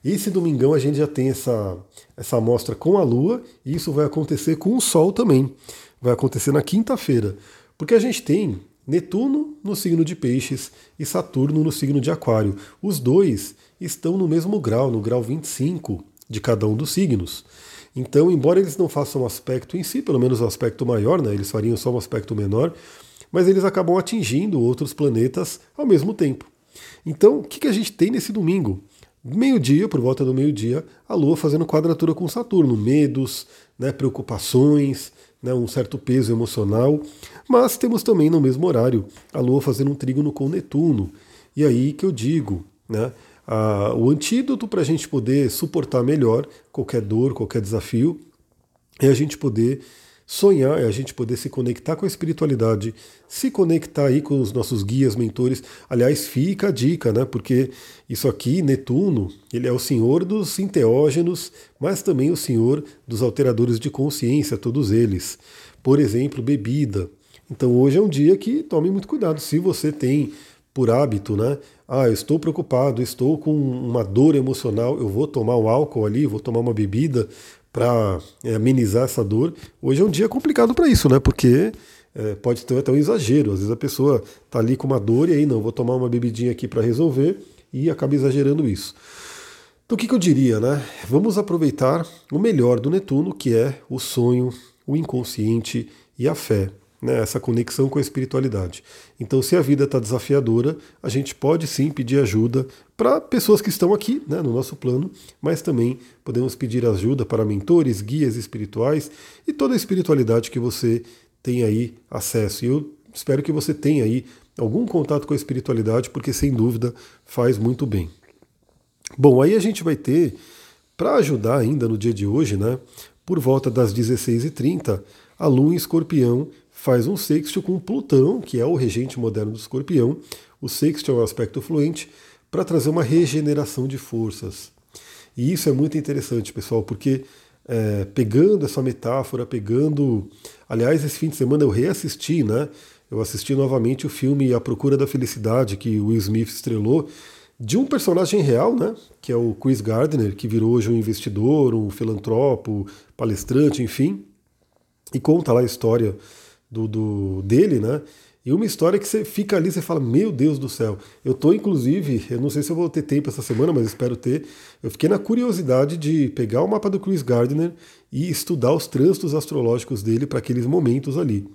esse 0.05 0.29
domingão 0.29 0.73
a 0.73 0.79
gente 0.79 0.97
já 0.97 1.07
tem 1.07 1.29
essa, 1.29 1.77
essa 2.15 2.37
amostra 2.37 2.75
com 2.75 2.97
a 2.97 3.03
Lua, 3.03 3.41
e 3.65 3.75
isso 3.75 3.91
vai 3.91 4.05
acontecer 4.05 4.57
com 4.57 4.77
o 4.77 4.81
Sol 4.81 5.11
também. 5.11 5.51
Vai 5.99 6.13
acontecer 6.13 6.51
na 6.51 6.61
quinta-feira. 6.61 7.35
Porque 7.77 7.95
a 7.95 7.99
gente 7.99 8.21
tem 8.21 8.59
Netuno 8.91 9.55
no 9.63 9.73
signo 9.73 10.03
de 10.03 10.17
Peixes 10.17 10.69
e 10.99 11.05
Saturno 11.05 11.63
no 11.63 11.71
signo 11.71 12.01
de 12.01 12.11
Aquário. 12.11 12.57
Os 12.81 12.99
dois 12.99 13.55
estão 13.79 14.17
no 14.17 14.27
mesmo 14.27 14.59
grau, 14.59 14.91
no 14.91 14.99
grau 14.99 15.23
25 15.23 16.03
de 16.27 16.41
cada 16.41 16.67
um 16.67 16.75
dos 16.75 16.91
signos. 16.91 17.45
Então, 17.95 18.29
embora 18.29 18.59
eles 18.59 18.75
não 18.75 18.89
façam 18.89 19.25
aspecto 19.25 19.77
em 19.77 19.83
si, 19.83 20.01
pelo 20.01 20.19
menos 20.19 20.41
um 20.41 20.45
aspecto 20.45 20.85
maior, 20.85 21.21
né, 21.21 21.33
eles 21.33 21.49
fariam 21.49 21.77
só 21.77 21.89
um 21.89 21.97
aspecto 21.97 22.35
menor, 22.35 22.73
mas 23.31 23.47
eles 23.47 23.63
acabam 23.63 23.97
atingindo 23.97 24.59
outros 24.59 24.91
planetas 24.91 25.61
ao 25.77 25.85
mesmo 25.85 26.13
tempo. 26.13 26.45
Então, 27.05 27.39
o 27.39 27.43
que, 27.43 27.61
que 27.61 27.67
a 27.69 27.71
gente 27.71 27.93
tem 27.93 28.11
nesse 28.11 28.33
domingo? 28.33 28.83
Meio-dia, 29.23 29.87
por 29.87 30.01
volta 30.01 30.25
do 30.25 30.33
meio-dia, 30.33 30.83
a 31.07 31.15
Lua 31.15 31.37
fazendo 31.37 31.65
quadratura 31.65 32.13
com 32.13 32.27
Saturno, 32.27 32.75
medos, 32.75 33.47
né, 33.79 33.93
preocupações, 33.93 35.13
né, 35.41 35.53
um 35.53 35.67
certo 35.67 35.97
peso 35.97 36.31
emocional, 36.31 37.01
mas 37.49 37.77
temos 37.77 38.03
também 38.03 38.29
no 38.29 38.39
mesmo 38.39 38.67
horário 38.67 39.05
a 39.33 39.39
Lua 39.39 39.61
fazendo 39.61 39.91
um 39.91 39.95
trígono 39.95 40.31
com 40.31 40.47
Netuno. 40.47 41.09
E 41.55 41.65
aí 41.65 41.93
que 41.93 42.05
eu 42.05 42.11
digo, 42.11 42.65
né, 42.87 43.11
a, 43.47 43.93
o 43.95 44.09
antídoto 44.09 44.67
para 44.67 44.81
a 44.81 44.83
gente 44.83 45.07
poder 45.09 45.49
suportar 45.49 46.03
melhor 46.03 46.47
qualquer 46.71 47.01
dor, 47.01 47.33
qualquer 47.33 47.61
desafio, 47.61 48.19
é 48.99 49.07
a 49.07 49.13
gente 49.13 49.37
poder 49.37 49.81
sonhar, 50.31 50.81
é 50.81 50.85
a 50.85 50.91
gente 50.91 51.13
poder 51.13 51.35
se 51.35 51.49
conectar 51.49 51.97
com 51.97 52.05
a 52.05 52.07
espiritualidade, 52.07 52.95
se 53.27 53.51
conectar 53.51 54.05
aí 54.05 54.21
com 54.21 54.39
os 54.39 54.53
nossos 54.53 54.81
guias, 54.81 55.13
mentores. 55.13 55.61
Aliás, 55.89 56.25
fica 56.25 56.69
a 56.69 56.71
dica, 56.71 57.11
né? 57.11 57.25
Porque 57.25 57.69
isso 58.07 58.29
aqui, 58.29 58.61
Netuno, 58.61 59.29
ele 59.51 59.67
é 59.67 59.73
o 59.73 59.77
senhor 59.77 60.23
dos 60.23 60.57
enteógenos, 60.57 61.51
mas 61.77 62.01
também 62.01 62.31
o 62.31 62.37
senhor 62.37 62.81
dos 63.05 63.21
alteradores 63.21 63.77
de 63.77 63.89
consciência, 63.89 64.57
todos 64.57 64.89
eles. 64.89 65.37
Por 65.83 65.99
exemplo, 65.99 66.41
bebida. 66.41 67.09
Então 67.51 67.75
hoje 67.75 67.97
é 67.97 68.01
um 68.01 68.07
dia 68.07 68.37
que 68.37 68.63
tome 68.63 68.89
muito 68.89 69.09
cuidado. 69.09 69.41
Se 69.41 69.59
você 69.59 69.91
tem 69.91 70.31
por 70.73 70.89
hábito, 70.89 71.35
né? 71.35 71.57
Ah, 71.85 72.07
eu 72.07 72.13
estou 72.13 72.39
preocupado, 72.39 73.01
estou 73.01 73.37
com 73.37 73.53
uma 73.53 74.01
dor 74.01 74.35
emocional, 74.35 74.97
eu 74.97 75.09
vou 75.09 75.27
tomar 75.27 75.57
um 75.57 75.67
álcool 75.67 76.05
ali, 76.05 76.25
vou 76.25 76.39
tomar 76.39 76.61
uma 76.61 76.73
bebida 76.73 77.27
para 77.71 78.19
é, 78.43 78.55
amenizar 78.55 79.03
essa 79.03 79.23
dor. 79.23 79.53
Hoje 79.81 80.01
é 80.01 80.05
um 80.05 80.09
dia 80.09 80.27
complicado 80.27 80.73
para 80.73 80.87
isso, 80.87 81.07
né? 81.09 81.19
Porque 81.19 81.71
é, 82.13 82.35
pode 82.35 82.65
ter 82.65 82.77
até 82.77 82.91
um 82.91 82.95
exagero. 82.95 83.51
Às 83.51 83.59
vezes 83.59 83.71
a 83.71 83.77
pessoa 83.77 84.23
está 84.45 84.59
ali 84.59 84.75
com 84.75 84.87
uma 84.87 84.99
dor 84.99 85.29
e 85.29 85.33
aí 85.33 85.45
não, 85.45 85.61
vou 85.61 85.71
tomar 85.71 85.95
uma 85.95 86.09
bebidinha 86.09 86.51
aqui 86.51 86.67
para 86.67 86.81
resolver 86.81 87.37
e 87.71 87.89
acaba 87.89 88.15
exagerando 88.15 88.67
isso. 88.67 88.93
Então 89.85 89.95
o 89.95 89.97
que, 89.97 90.07
que 90.07 90.13
eu 90.13 90.19
diria, 90.19 90.59
né? 90.59 90.85
Vamos 91.07 91.37
aproveitar 91.37 92.05
o 92.31 92.39
melhor 92.39 92.79
do 92.79 92.89
Netuno, 92.89 93.33
que 93.33 93.55
é 93.55 93.79
o 93.89 93.99
sonho, 93.99 94.53
o 94.85 94.95
inconsciente 94.95 95.89
e 96.17 96.27
a 96.27 96.35
fé. 96.35 96.69
Né, 97.01 97.19
essa 97.19 97.39
conexão 97.39 97.89
com 97.89 97.97
a 97.97 98.01
espiritualidade. 98.01 98.83
Então, 99.19 99.41
se 99.41 99.55
a 99.55 99.61
vida 99.61 99.85
está 99.85 99.99
desafiadora, 99.99 100.77
a 101.01 101.09
gente 101.09 101.33
pode 101.33 101.65
sim 101.65 101.89
pedir 101.89 102.19
ajuda 102.19 102.67
para 102.95 103.19
pessoas 103.19 103.59
que 103.59 103.69
estão 103.69 103.93
aqui 103.93 104.21
né, 104.27 104.41
no 104.41 104.53
nosso 104.53 104.75
plano, 104.75 105.09
mas 105.41 105.61
também 105.61 105.97
podemos 106.23 106.53
pedir 106.53 106.85
ajuda 106.85 107.25
para 107.25 107.43
mentores, 107.43 108.01
guias 108.01 108.35
espirituais 108.35 109.09
e 109.47 109.51
toda 109.51 109.73
a 109.73 109.77
espiritualidade 109.77 110.51
que 110.51 110.59
você 110.59 111.01
tem 111.41 111.63
aí 111.63 111.95
acesso. 112.09 112.65
E 112.65 112.67
eu 112.67 112.93
espero 113.13 113.41
que 113.41 113.51
você 113.51 113.73
tenha 113.73 114.03
aí 114.03 114.25
algum 114.57 114.85
contato 114.85 115.25
com 115.25 115.33
a 115.33 115.35
espiritualidade, 115.35 116.11
porque 116.11 116.31
sem 116.31 116.53
dúvida 116.53 116.93
faz 117.25 117.57
muito 117.57 117.85
bem. 117.85 118.09
Bom, 119.17 119.41
aí 119.41 119.55
a 119.55 119.59
gente 119.59 119.83
vai 119.83 119.95
ter, 119.95 120.35
para 120.95 121.15
ajudar 121.15 121.57
ainda 121.57 121.87
no 121.87 121.97
dia 121.97 122.13
de 122.13 122.27
hoje, 122.27 122.55
né, 122.55 122.77
por 123.25 123.39
volta 123.39 123.71
das 123.71 123.93
16h30, 123.93 125.01
a 125.37 125.47
Lua 125.47 125.73
em 125.73 125.75
Escorpião 125.75 126.49
faz 126.81 127.05
um 127.05 127.15
sexto 127.15 127.61
com 127.61 127.79
Plutão, 127.79 128.41
que 128.41 128.59
é 128.59 128.65
o 128.65 128.73
regente 128.73 129.19
moderno 129.19 129.51
do 129.51 129.57
Escorpião. 129.59 130.17
O 130.59 130.67
sexto 130.67 131.11
é 131.11 131.13
um 131.13 131.21
aspecto 131.21 131.61
fluente 131.61 132.09
para 132.49 132.65
trazer 132.65 132.89
uma 132.89 133.03
regeneração 133.03 133.87
de 133.87 133.99
forças. 133.99 134.71
E 135.37 135.53
isso 135.53 135.69
é 135.69 135.71
muito 135.71 135.95
interessante, 135.95 136.51
pessoal, 136.51 136.81
porque 136.81 137.23
é, 137.67 138.05
pegando 138.05 138.65
essa 138.65 138.81
metáfora, 138.81 139.45
pegando. 139.45 140.27
Aliás, 140.67 141.05
esse 141.05 141.19
fim 141.19 141.29
de 141.29 141.35
semana 141.35 141.63
eu 141.63 141.69
reassisti, 141.69 142.43
né? 142.43 142.67
Eu 143.11 143.21
assisti 143.21 143.53
novamente 143.53 144.07
o 144.07 144.09
filme 144.09 144.51
A 144.51 144.59
Procura 144.59 144.97
da 144.97 145.05
Felicidade, 145.05 145.77
que 145.77 145.99
o 145.99 146.07
Will 146.07 146.17
Smith 146.17 146.47
estrelou, 146.47 147.07
de 147.59 147.77
um 147.77 147.85
personagem 147.85 148.41
real, 148.41 148.75
né? 148.75 148.95
Que 149.21 149.31
é 149.31 149.35
o 149.35 149.53
Chris 149.53 149.81
Gardner, 149.81 150.35
que 150.35 150.47
virou 150.47 150.71
hoje 150.71 150.89
um 150.89 150.97
investidor, 150.97 151.75
um 151.75 151.91
filantropo, 151.91 152.87
palestrante, 153.15 153.83
enfim. 153.83 154.25
E 155.13 155.19
conta 155.19 155.53
lá 155.53 155.59
a 155.59 155.63
história 155.63 156.15
do, 156.71 156.87
do, 156.87 157.41
dele, 157.43 157.79
né? 157.79 158.01
E 158.43 158.51
uma 158.51 158.65
história 158.65 158.97
que 158.97 159.07
você 159.07 159.23
fica 159.23 159.55
ali, 159.55 159.71
você 159.71 159.83
fala, 159.83 159.99
meu 159.99 160.31
Deus 160.31 160.57
do 160.57 160.67
céu. 160.67 160.97
Eu 161.23 161.35
tô, 161.35 161.53
inclusive, 161.53 162.25
eu 162.31 162.41
não 162.41 162.49
sei 162.49 162.63
se 162.63 162.71
eu 162.71 162.75
vou 162.75 162.89
ter 162.89 163.03
tempo 163.03 163.29
essa 163.29 163.41
semana, 163.41 163.71
mas 163.71 163.85
espero 163.85 164.15
ter. 164.15 164.47
Eu 164.81 164.89
fiquei 164.89 165.07
na 165.07 165.19
curiosidade 165.19 165.95
de 165.95 166.29
pegar 166.29 166.63
o 166.63 166.67
mapa 166.67 166.89
do 166.89 166.99
Chris 166.99 167.21
Gardner 167.21 167.71
e 168.11 168.31
estudar 168.31 168.73
os 168.73 168.87
trânsitos 168.87 169.35
astrológicos 169.35 170.01
dele 170.01 170.25
para 170.25 170.39
aqueles 170.39 170.65
momentos 170.65 171.19
ali. 171.19 171.47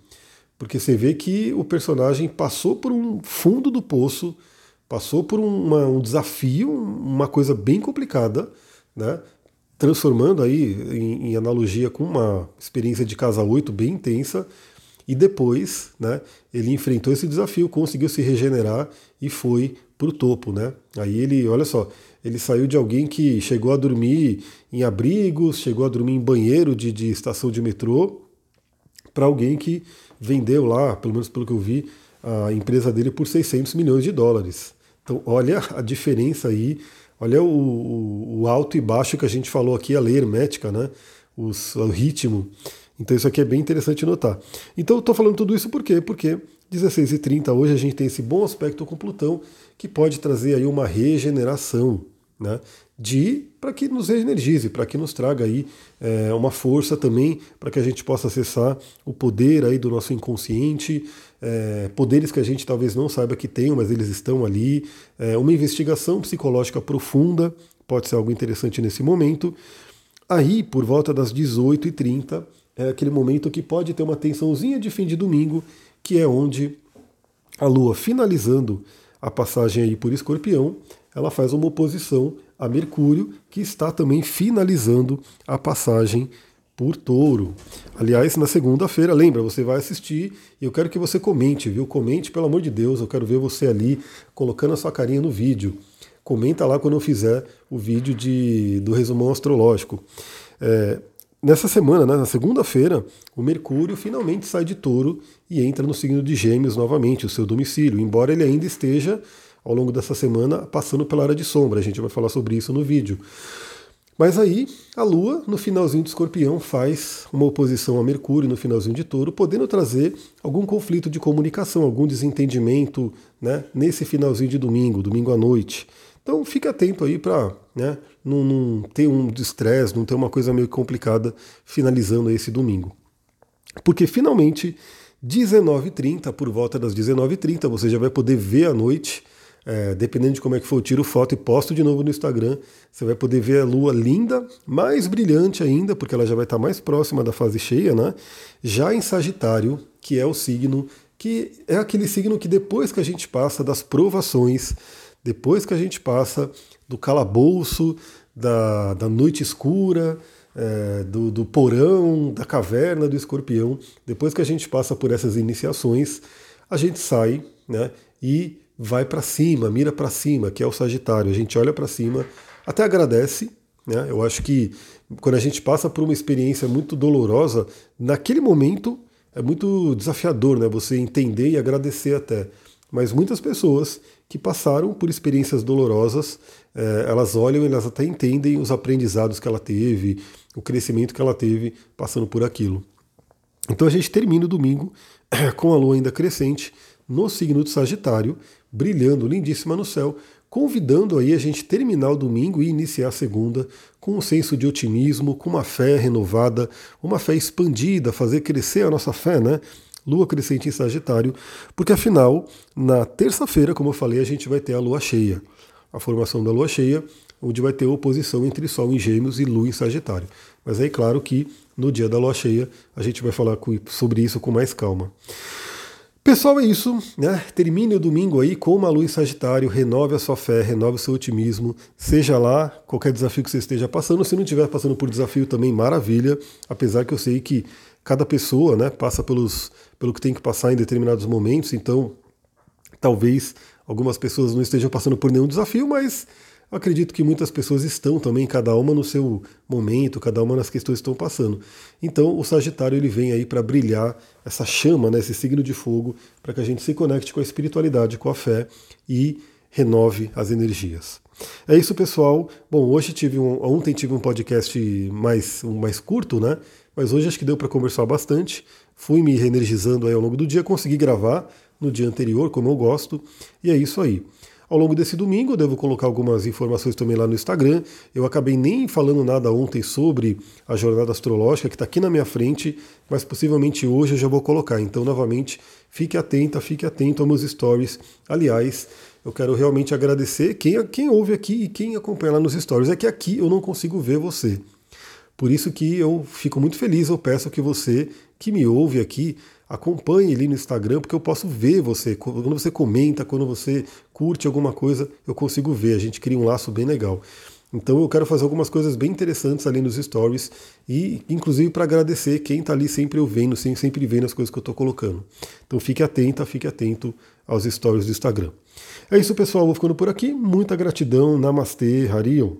Porque 0.56 0.78
você 0.78 0.96
vê 0.96 1.12
que 1.12 1.52
o 1.54 1.64
personagem 1.64 2.28
passou 2.28 2.76
por 2.76 2.92
um 2.92 3.20
fundo 3.20 3.68
do 3.68 3.82
poço, 3.82 4.36
passou 4.88 5.24
por 5.24 5.40
uma, 5.40 5.86
um 5.86 6.00
desafio, 6.00 6.70
uma 6.70 7.26
coisa 7.26 7.52
bem 7.52 7.80
complicada, 7.80 8.48
né? 8.94 9.20
Transformando 9.76 10.40
aí 10.40 10.72
em, 10.72 11.30
em 11.30 11.36
analogia 11.36 11.90
com 11.90 12.04
uma 12.04 12.48
experiência 12.58 13.04
de 13.04 13.16
casa 13.16 13.42
8 13.42 13.72
bem 13.72 13.94
intensa 13.94 14.46
e 15.06 15.14
depois, 15.14 15.90
né, 16.00 16.20
ele 16.52 16.72
enfrentou 16.72 17.12
esse 17.12 17.28
desafio, 17.28 17.68
conseguiu 17.68 18.08
se 18.08 18.22
regenerar 18.22 18.88
e 19.20 19.28
foi 19.28 19.76
para 19.96 20.08
o 20.08 20.12
topo, 20.12 20.52
né? 20.52 20.72
Aí 20.96 21.18
ele, 21.18 21.46
olha 21.48 21.64
só, 21.64 21.88
ele 22.24 22.38
saiu 22.38 22.66
de 22.66 22.76
alguém 22.76 23.06
que 23.06 23.40
chegou 23.40 23.72
a 23.72 23.76
dormir 23.76 24.42
em 24.72 24.82
abrigos, 24.82 25.58
chegou 25.58 25.86
a 25.86 25.88
dormir 25.88 26.12
em 26.12 26.20
banheiro 26.20 26.74
de, 26.74 26.92
de 26.92 27.08
estação 27.08 27.50
de 27.50 27.62
metrô, 27.62 28.22
para 29.14 29.24
alguém 29.24 29.56
que 29.56 29.82
vendeu 30.20 30.66
lá, 30.66 30.94
pelo 30.96 31.14
menos 31.14 31.28
pelo 31.28 31.46
que 31.46 31.52
eu 31.52 31.58
vi, 31.58 31.86
a 32.22 32.52
empresa 32.52 32.92
dele 32.92 33.10
por 33.10 33.26
600 33.26 33.74
milhões 33.74 34.04
de 34.04 34.12
dólares. 34.12 34.74
Então, 35.02 35.22
olha 35.24 35.62
a 35.74 35.80
diferença 35.80 36.48
aí, 36.48 36.78
olha 37.20 37.42
o, 37.42 37.46
o, 37.46 38.40
o 38.40 38.48
alto 38.48 38.76
e 38.76 38.80
baixo 38.80 39.16
que 39.16 39.24
a 39.24 39.28
gente 39.28 39.48
falou 39.48 39.74
aqui, 39.74 39.94
a 39.94 40.00
lei 40.00 40.16
hermética, 40.16 40.72
né? 40.72 40.90
Os, 41.36 41.76
o 41.76 41.86
ritmo. 41.86 42.50
Então 42.98 43.16
isso 43.16 43.28
aqui 43.28 43.40
é 43.40 43.44
bem 43.44 43.60
interessante 43.60 44.06
notar. 44.06 44.38
Então 44.76 44.96
eu 44.96 45.00
estou 45.00 45.14
falando 45.14 45.36
tudo 45.36 45.54
isso 45.54 45.68
por 45.68 45.82
quê? 45.82 46.00
Porque 46.00 46.38
16h30 46.72 47.54
hoje 47.54 47.72
a 47.72 47.76
gente 47.76 47.94
tem 47.94 48.06
esse 48.06 48.22
bom 48.22 48.44
aspecto 48.44 48.84
com 48.84 48.96
Plutão 48.96 49.40
que 49.78 49.86
pode 49.86 50.18
trazer 50.18 50.54
aí 50.54 50.64
uma 50.64 50.86
regeneração, 50.86 52.00
né? 52.40 52.60
De 52.98 53.44
para 53.60 53.74
que 53.74 53.88
nos 53.88 54.08
reenergize, 54.08 54.70
para 54.70 54.86
que 54.86 54.96
nos 54.96 55.12
traga 55.12 55.44
aí 55.44 55.66
é, 56.00 56.32
uma 56.32 56.50
força 56.50 56.96
também 56.96 57.40
para 57.60 57.70
que 57.70 57.78
a 57.78 57.82
gente 57.82 58.02
possa 58.02 58.28
acessar 58.28 58.78
o 59.04 59.12
poder 59.12 59.64
aí 59.66 59.78
do 59.78 59.90
nosso 59.90 60.14
inconsciente, 60.14 61.04
é, 61.42 61.90
poderes 61.94 62.32
que 62.32 62.40
a 62.40 62.42
gente 62.42 62.64
talvez 62.64 62.94
não 62.94 63.08
saiba 63.08 63.36
que 63.36 63.46
tem, 63.46 63.70
mas 63.72 63.90
eles 63.90 64.08
estão 64.08 64.46
ali, 64.46 64.86
é, 65.18 65.36
uma 65.36 65.52
investigação 65.52 66.22
psicológica 66.22 66.80
profunda 66.80 67.54
pode 67.86 68.08
ser 68.08 68.16
algo 68.16 68.30
interessante 68.30 68.82
nesse 68.82 69.02
momento. 69.02 69.54
Aí, 70.28 70.62
por 70.62 70.84
volta 70.84 71.14
das 71.14 71.32
18h30, 71.32 72.44
é 72.76 72.88
aquele 72.90 73.10
momento 73.10 73.50
que 73.50 73.62
pode 73.62 73.94
ter 73.94 74.02
uma 74.02 74.16
tensãozinha 74.16 74.78
de 74.78 74.90
fim 74.90 75.06
de 75.06 75.16
domingo, 75.16 75.64
que 76.02 76.18
é 76.18 76.26
onde 76.26 76.76
a 77.58 77.66
Lua, 77.66 77.94
finalizando 77.94 78.84
a 79.20 79.30
passagem 79.30 79.82
aí 79.82 79.96
por 79.96 80.12
Escorpião, 80.12 80.76
ela 81.14 81.30
faz 81.30 81.54
uma 81.54 81.66
oposição 81.66 82.34
a 82.58 82.68
Mercúrio, 82.68 83.32
que 83.50 83.60
está 83.60 83.90
também 83.90 84.22
finalizando 84.22 85.20
a 85.46 85.56
passagem 85.56 86.28
por 86.76 86.94
Touro. 86.94 87.54
Aliás, 87.98 88.36
na 88.36 88.46
segunda-feira, 88.46 89.14
lembra, 89.14 89.40
você 89.40 89.64
vai 89.64 89.78
assistir 89.78 90.34
e 90.60 90.64
eu 90.66 90.70
quero 90.70 90.90
que 90.90 90.98
você 90.98 91.18
comente, 91.18 91.70
viu? 91.70 91.86
Comente, 91.86 92.30
pelo 92.30 92.44
amor 92.44 92.60
de 92.60 92.70
Deus, 92.70 93.00
eu 93.00 93.06
quero 93.06 93.24
ver 93.24 93.38
você 93.38 93.66
ali 93.66 93.98
colocando 94.34 94.74
a 94.74 94.76
sua 94.76 94.92
carinha 94.92 95.22
no 95.22 95.30
vídeo. 95.30 95.78
Comenta 96.22 96.66
lá 96.66 96.78
quando 96.78 96.94
eu 96.94 97.00
fizer 97.00 97.46
o 97.70 97.78
vídeo 97.78 98.14
de, 98.14 98.80
do 98.80 98.92
resumão 98.92 99.30
astrológico. 99.30 100.02
É, 100.60 101.00
Nessa 101.42 101.68
semana, 101.68 102.06
né, 102.06 102.16
na 102.16 102.24
segunda-feira, 102.24 103.04
o 103.36 103.42
Mercúrio 103.42 103.94
finalmente 103.94 104.46
sai 104.46 104.64
de 104.64 104.74
touro 104.74 105.20
e 105.50 105.62
entra 105.62 105.86
no 105.86 105.92
signo 105.92 106.22
de 106.22 106.34
Gêmeos 106.34 106.76
novamente, 106.76 107.26
o 107.26 107.28
seu 107.28 107.44
domicílio, 107.44 108.00
embora 108.00 108.32
ele 108.32 108.42
ainda 108.42 108.64
esteja, 108.64 109.20
ao 109.62 109.74
longo 109.74 109.92
dessa 109.92 110.14
semana, 110.14 110.58
passando 110.58 111.04
pela 111.04 111.24
área 111.24 111.34
de 111.34 111.44
sombra. 111.44 111.78
A 111.78 111.82
gente 111.82 112.00
vai 112.00 112.08
falar 112.08 112.30
sobre 112.30 112.56
isso 112.56 112.72
no 112.72 112.82
vídeo. 112.82 113.18
Mas 114.18 114.38
aí, 114.38 114.66
a 114.96 115.02
Lua, 115.02 115.44
no 115.46 115.58
finalzinho 115.58 116.02
de 116.02 116.08
Escorpião, 116.08 116.58
faz 116.58 117.26
uma 117.30 117.44
oposição 117.44 118.00
a 118.00 118.02
Mercúrio 118.02 118.48
no 118.48 118.56
finalzinho 118.56 118.94
de 118.94 119.04
Touro, 119.04 119.30
podendo 119.30 119.68
trazer 119.68 120.16
algum 120.42 120.64
conflito 120.64 121.10
de 121.10 121.20
comunicação, 121.20 121.82
algum 121.82 122.06
desentendimento 122.06 123.12
né, 123.38 123.64
nesse 123.74 124.06
finalzinho 124.06 124.48
de 124.48 124.56
domingo, 124.56 125.02
domingo 125.02 125.32
à 125.32 125.36
noite. 125.36 125.86
Então 126.26 126.44
fique 126.44 126.66
atento 126.66 127.04
aí 127.04 127.20
para 127.20 127.52
né, 127.72 127.96
não, 128.24 128.42
não 128.42 128.82
ter 128.82 129.06
um 129.06 129.32
estresse, 129.38 129.94
não 129.94 130.04
ter 130.04 130.16
uma 130.16 130.28
coisa 130.28 130.52
meio 130.52 130.66
complicada 130.66 131.32
finalizando 131.64 132.28
esse 132.32 132.50
domingo. 132.50 132.96
Porque 133.84 134.08
finalmente, 134.08 134.76
19h30, 135.24 136.32
por 136.32 136.50
volta 136.50 136.80
das 136.80 136.96
19h30, 136.96 137.68
você 137.68 137.88
já 137.88 137.96
vai 137.96 138.10
poder 138.10 138.34
ver 138.34 138.66
à 138.66 138.74
noite, 138.74 139.22
é, 139.64 139.94
dependendo 139.94 140.32
de 140.32 140.40
como 140.40 140.56
é 140.56 140.60
que 140.60 140.66
for, 140.66 140.78
eu 140.78 140.82
tiro 140.82 141.04
foto 141.04 141.32
e 141.34 141.36
posto 141.36 141.72
de 141.72 141.84
novo 141.84 142.02
no 142.02 142.10
Instagram. 142.10 142.58
Você 142.90 143.04
vai 143.04 143.14
poder 143.14 143.40
ver 143.40 143.60
a 143.60 143.64
lua 143.64 143.92
linda, 143.92 144.44
mais 144.66 145.06
brilhante 145.06 145.62
ainda, 145.62 145.94
porque 145.94 146.12
ela 146.12 146.26
já 146.26 146.34
vai 146.34 146.42
estar 146.42 146.58
mais 146.58 146.80
próxima 146.80 147.22
da 147.22 147.30
fase 147.30 147.60
cheia, 147.60 147.94
né? 147.94 148.12
Já 148.64 148.92
em 148.92 149.00
Sagitário, 149.00 149.78
que 150.00 150.18
é 150.18 150.26
o 150.26 150.34
signo 150.34 150.88
que 151.18 151.52
é 151.66 151.76
aquele 151.76 152.06
signo 152.06 152.38
que 152.38 152.48
depois 152.48 152.92
que 152.92 153.00
a 153.00 153.04
gente 153.04 153.26
passa 153.26 153.64
das 153.64 153.82
provações, 153.82 154.74
depois 155.26 155.66
que 155.66 155.74
a 155.74 155.76
gente 155.76 155.98
passa 155.98 156.48
do 156.88 156.96
calabouço, 156.96 157.96
da, 158.34 158.94
da 158.94 159.08
noite 159.08 159.42
escura, 159.42 160.16
é, 160.54 161.02
do, 161.02 161.32
do 161.32 161.44
porão, 161.44 162.32
da 162.32 162.44
caverna 162.44 163.08
do 163.08 163.16
escorpião, 163.16 163.76
depois 164.06 164.32
que 164.32 164.40
a 164.40 164.44
gente 164.44 164.68
passa 164.68 164.94
por 164.94 165.10
essas 165.10 165.36
iniciações, 165.36 166.22
a 166.70 166.76
gente 166.76 167.00
sai 167.00 167.42
né, 167.68 167.90
e 168.22 168.60
vai 168.78 169.04
para 169.04 169.20
cima, 169.20 169.68
mira 169.68 169.90
para 169.90 170.08
cima, 170.08 170.48
que 170.48 170.62
é 170.62 170.66
o 170.66 170.70
Sagitário. 170.70 171.28
A 171.28 171.34
gente 171.34 171.58
olha 171.58 171.72
para 171.72 171.88
cima, 171.88 172.24
até 172.64 172.84
agradece. 172.84 173.50
Né? 173.84 174.06
Eu 174.08 174.22
acho 174.22 174.44
que 174.44 174.70
quando 175.20 175.34
a 175.34 175.40
gente 175.40 175.60
passa 175.60 175.90
por 175.90 176.04
uma 176.04 176.12
experiência 176.12 176.68
muito 176.68 176.94
dolorosa, 176.94 177.66
naquele 177.98 178.40
momento 178.40 178.96
é 179.34 179.42
muito 179.42 179.92
desafiador 179.96 180.56
né? 180.56 180.68
você 180.68 180.96
entender 180.96 181.50
e 181.50 181.58
agradecer 181.58 182.14
até. 182.14 182.46
Mas 182.96 183.12
muitas 183.12 183.42
pessoas 183.42 184.00
que 184.26 184.38
passaram 184.38 184.94
por 184.94 185.10
experiências 185.10 185.62
dolorosas, 185.62 186.38
é, 186.74 187.04
elas 187.06 187.36
olham 187.36 187.62
e 187.62 187.66
elas 187.66 187.84
até 187.84 188.02
entendem 188.04 188.58
os 188.58 188.70
aprendizados 188.70 189.38
que 189.38 189.46
ela 189.46 189.58
teve, 189.58 190.22
o 190.54 190.62
crescimento 190.62 191.12
que 191.12 191.20
ela 191.20 191.34
teve 191.34 191.74
passando 191.94 192.26
por 192.26 192.42
aquilo. 192.42 192.82
Então 193.68 193.86
a 193.86 193.90
gente 193.90 194.10
termina 194.10 194.46
o 194.46 194.48
domingo 194.48 194.94
com 195.56 195.74
a 195.74 195.76
lua 195.76 195.94
ainda 195.94 196.10
crescente 196.10 196.72
no 197.06 197.28
signo 197.28 197.62
de 197.62 197.68
Sagitário, 197.68 198.38
brilhando 198.72 199.28
lindíssima 199.28 199.76
no 199.76 199.84
céu, 199.84 200.16
convidando 200.48 201.18
aí 201.18 201.34
a 201.34 201.38
gente 201.38 201.64
terminar 201.64 202.12
o 202.12 202.16
domingo 202.16 202.62
e 202.62 202.68
iniciar 202.70 203.08
a 203.08 203.12
segunda 203.12 203.68
com 204.00 204.16
um 204.16 204.22
senso 204.22 204.56
de 204.56 204.66
otimismo, 204.66 205.34
com 205.34 205.50
uma 205.50 205.64
fé 205.64 205.98
renovada, 205.98 206.70
uma 207.02 207.18
fé 207.18 207.34
expandida, 207.34 208.10
fazer 208.10 208.40
crescer 208.40 208.86
a 208.86 208.90
nossa 208.90 209.12
fé, 209.12 209.38
né? 209.38 209.60
Lua 210.06 210.26
crescente 210.26 210.68
em 210.68 210.72
Sagitário, 210.72 211.34
porque 211.74 211.92
afinal, 211.92 212.46
na 212.74 213.04
terça-feira, 213.04 213.74
como 213.74 213.88
eu 213.90 213.94
falei, 213.94 214.20
a 214.20 214.24
gente 214.24 214.48
vai 214.48 214.60
ter 214.60 214.74
a 214.74 214.80
lua 214.80 215.00
cheia. 215.00 215.42
A 215.92 215.98
formação 215.98 216.44
da 216.44 216.50
lua 216.50 216.68
cheia 216.68 217.02
onde 217.40 217.60
vai 217.60 217.72
ter 217.72 217.86
oposição 217.86 218.46
entre 218.46 218.66
Sol 218.66 218.92
em 218.92 218.98
Gêmeos 218.98 219.38
e 219.40 219.44
Lua 219.44 219.68
em 219.68 219.72
Sagitário. 219.72 220.26
Mas 220.64 220.80
aí, 220.80 220.90
claro 220.90 221.20
que 221.20 221.46
no 221.76 221.92
dia 221.92 222.08
da 222.08 222.18
lua 222.18 222.34
cheia 222.34 222.68
a 222.94 223.02
gente 223.02 223.22
vai 223.22 223.32
falar 223.32 223.58
sobre 223.86 224.22
isso 224.22 224.40
com 224.40 224.50
mais 224.50 224.72
calma. 224.72 225.12
Pessoal, 226.24 226.58
é 226.58 226.64
isso, 226.64 226.98
né? 227.16 227.40
Termine 227.54 227.94
o 227.94 228.00
domingo 228.00 228.40
aí 228.40 228.56
com 228.56 228.74
uma 228.74 228.88
lua 228.88 229.04
em 229.04 229.08
Sagitário, 229.08 229.68
renove 229.68 230.16
a 230.16 230.18
sua 230.18 230.36
fé, 230.36 230.60
renove 230.60 230.96
o 230.96 230.98
seu 230.98 231.14
otimismo, 231.14 231.76
seja 231.96 232.36
lá 232.36 232.68
qualquer 232.84 233.12
desafio 233.12 233.44
que 233.44 233.50
você 233.50 233.58
esteja 233.58 233.86
passando, 233.86 234.24
se 234.24 234.34
não 234.34 234.42
estiver 234.42 234.66
passando 234.66 234.96
por 234.96 235.08
desafio 235.08 235.46
também, 235.46 235.72
maravilha, 235.72 236.36
apesar 236.68 237.04
que 237.04 237.14
eu 237.14 237.18
sei 237.18 237.38
que 237.38 237.64
cada 238.06 238.24
pessoa, 238.24 238.76
né, 238.76 238.88
passa 238.88 239.20
pelos, 239.20 239.72
pelo 239.98 240.14
que 240.14 240.20
tem 240.20 240.32
que 240.32 240.40
passar 240.40 240.72
em 240.72 240.76
determinados 240.76 241.26
momentos, 241.26 241.72
então 241.72 242.12
talvez 243.00 243.52
algumas 243.84 244.16
pessoas 244.16 244.54
não 244.54 244.62
estejam 244.62 244.88
passando 244.88 245.16
por 245.16 245.32
nenhum 245.32 245.48
desafio, 245.48 245.88
mas 245.88 246.24
acredito 246.70 247.12
que 247.12 247.24
muitas 247.24 247.50
pessoas 247.50 247.82
estão 247.82 248.20
também, 248.20 248.46
cada 248.46 248.76
uma 248.76 248.94
no 248.94 249.02
seu 249.02 249.42
momento, 249.68 250.20
cada 250.20 250.40
uma 250.40 250.54
nas 250.54 250.70
questões 250.70 250.98
que 250.98 251.00
estão 251.00 251.14
passando. 251.14 251.58
Então, 252.00 252.38
o 252.38 252.44
Sagitário 252.44 252.96
ele 252.96 253.08
vem 253.08 253.32
aí 253.32 253.44
para 253.44 253.60
brilhar 253.60 254.16
essa 254.44 254.64
chama, 254.64 255.10
né, 255.10 255.18
esse 255.18 255.34
signo 255.34 255.60
de 255.60 255.74
fogo, 255.74 256.14
para 256.40 256.54
que 256.54 256.60
a 256.60 256.64
gente 256.64 256.82
se 256.82 256.94
conecte 256.94 257.34
com 257.34 257.40
a 257.40 257.42
espiritualidade, 257.42 258.18
com 258.18 258.28
a 258.28 258.34
fé 258.36 258.68
e 259.08 259.40
renove 259.68 260.30
as 260.36 260.52
energias. 260.52 261.20
É 261.66 261.76
isso, 261.76 261.94
pessoal. 261.94 262.48
Bom, 262.70 262.88
hoje 262.88 263.12
tive 263.12 263.38
um, 263.38 263.62
ontem 263.62 263.92
tive 263.92 264.14
um 264.14 264.20
podcast 264.20 264.78
mais, 265.12 265.62
um 265.64 265.76
mais 265.76 265.98
curto, 265.98 266.38
né? 266.40 266.56
Mas 266.96 267.12
hoje 267.12 267.28
acho 267.28 267.38
que 267.38 267.44
deu 267.44 267.58
para 267.58 267.68
conversar 267.68 268.06
bastante. 268.06 268.64
Fui 268.96 269.22
me 269.22 269.36
reenergizando 269.36 270.06
aí 270.06 270.14
ao 270.14 270.20
longo 270.20 270.36
do 270.36 270.46
dia, 270.46 270.62
consegui 270.62 270.96
gravar 270.96 271.46
no 271.78 271.92
dia 271.92 272.08
anterior, 272.08 272.48
como 272.48 272.70
eu 272.70 272.74
gosto, 272.74 273.22
e 273.62 273.70
é 273.70 273.76
isso 273.76 274.00
aí. 274.00 274.24
Ao 274.68 274.76
longo 274.76 274.96
desse 274.96 275.14
domingo, 275.16 275.52
eu 275.52 275.56
devo 275.56 275.76
colocar 275.76 276.08
algumas 276.08 276.44
informações 276.44 276.96
também 276.96 277.16
lá 277.16 277.24
no 277.24 277.34
Instagram. 277.34 277.82
Eu 278.12 278.26
acabei 278.26 278.56
nem 278.56 278.88
falando 278.88 279.22
nada 279.22 279.52
ontem 279.52 279.80
sobre 279.80 280.38
a 280.66 280.74
jornada 280.74 281.12
astrológica, 281.12 281.68
que 281.68 281.76
está 281.76 281.84
aqui 281.84 282.00
na 282.00 282.10
minha 282.10 282.24
frente, 282.24 282.76
mas 283.08 283.22
possivelmente 283.22 283.86
hoje 283.86 284.14
eu 284.14 284.18
já 284.18 284.26
vou 284.26 284.40
colocar. 284.40 284.80
Então, 284.80 285.04
novamente, 285.04 285.60
fique 285.88 286.16
atenta, 286.16 286.60
fique 286.60 286.84
atento 286.84 287.22
aos 287.22 287.28
meus 287.28 287.42
stories. 287.42 288.00
Aliás, 288.28 288.88
eu 289.24 289.30
quero 289.30 289.54
realmente 289.54 289.94
agradecer 289.94 290.54
quem, 290.54 290.84
quem 290.88 291.08
ouve 291.08 291.32
aqui 291.32 291.62
e 291.62 291.68
quem 291.68 291.94
acompanha 291.94 292.32
lá 292.32 292.40
nos 292.40 292.54
stories. 292.54 292.88
É 292.88 292.96
que 292.96 293.06
aqui 293.06 293.38
eu 293.38 293.48
não 293.48 293.60
consigo 293.60 294.00
ver 294.00 294.18
você. 294.18 294.60
Por 295.36 295.50
isso 295.50 295.70
que 295.70 295.96
eu 295.96 296.24
fico 296.26 296.60
muito 296.60 296.76
feliz, 296.76 297.08
eu 297.08 297.18
peço 297.18 297.50
que 297.50 297.60
você 297.60 298.08
que 298.38 298.52
me 298.52 298.66
ouve 298.66 299.00
aqui 299.00 299.36
acompanhe 299.68 300.34
ali 300.34 300.46
no 300.46 300.54
Instagram, 300.54 301.00
porque 301.00 301.14
eu 301.14 301.20
posso 301.20 301.48
ver 301.48 301.80
você. 301.80 302.14
Quando 302.14 302.48
você 302.50 302.70
comenta, 302.70 303.24
quando 303.24 303.46
você 303.46 303.84
curte 304.12 304.46
alguma 304.46 304.72
coisa, 304.72 305.08
eu 305.26 305.34
consigo 305.34 305.72
ver. 305.72 305.94
A 305.94 305.98
gente 305.98 306.20
cria 306.20 306.38
um 306.38 306.44
laço 306.44 306.70
bem 306.70 306.84
legal. 306.84 307.20
Então 307.72 308.00
eu 308.00 308.08
quero 308.08 308.24
fazer 308.24 308.44
algumas 308.44 308.70
coisas 308.70 308.94
bem 308.94 309.10
interessantes 309.10 309.66
ali 309.66 309.82
nos 309.82 309.96
stories 309.96 310.50
e 310.88 311.20
inclusive 311.28 311.68
para 311.68 311.82
agradecer 311.82 312.38
quem 312.38 312.60
está 312.60 312.72
ali 312.72 312.88
sempre 312.88 313.18
eu 313.18 313.26
vendo, 313.26 313.56
sempre 313.56 314.06
vendo 314.06 314.24
as 314.24 314.32
coisas 314.32 314.50
que 314.50 314.58
eu 314.58 314.60
estou 314.60 314.74
colocando. 314.74 315.24
Então 315.66 315.78
fique 315.80 316.02
atenta, 316.02 316.46
fique 316.46 316.66
atento 316.66 317.12
aos 317.46 317.64
stories 317.64 318.06
do 318.06 318.12
Instagram. 318.12 318.50
É 319.10 319.18
isso 319.18 319.34
pessoal, 319.34 319.66
vou 319.66 319.74
ficando 319.74 319.94
por 319.94 320.08
aqui. 320.08 320.32
Muita 320.32 320.76
gratidão, 320.76 321.36
Namastê, 321.36 322.08
Harion. 322.08 322.56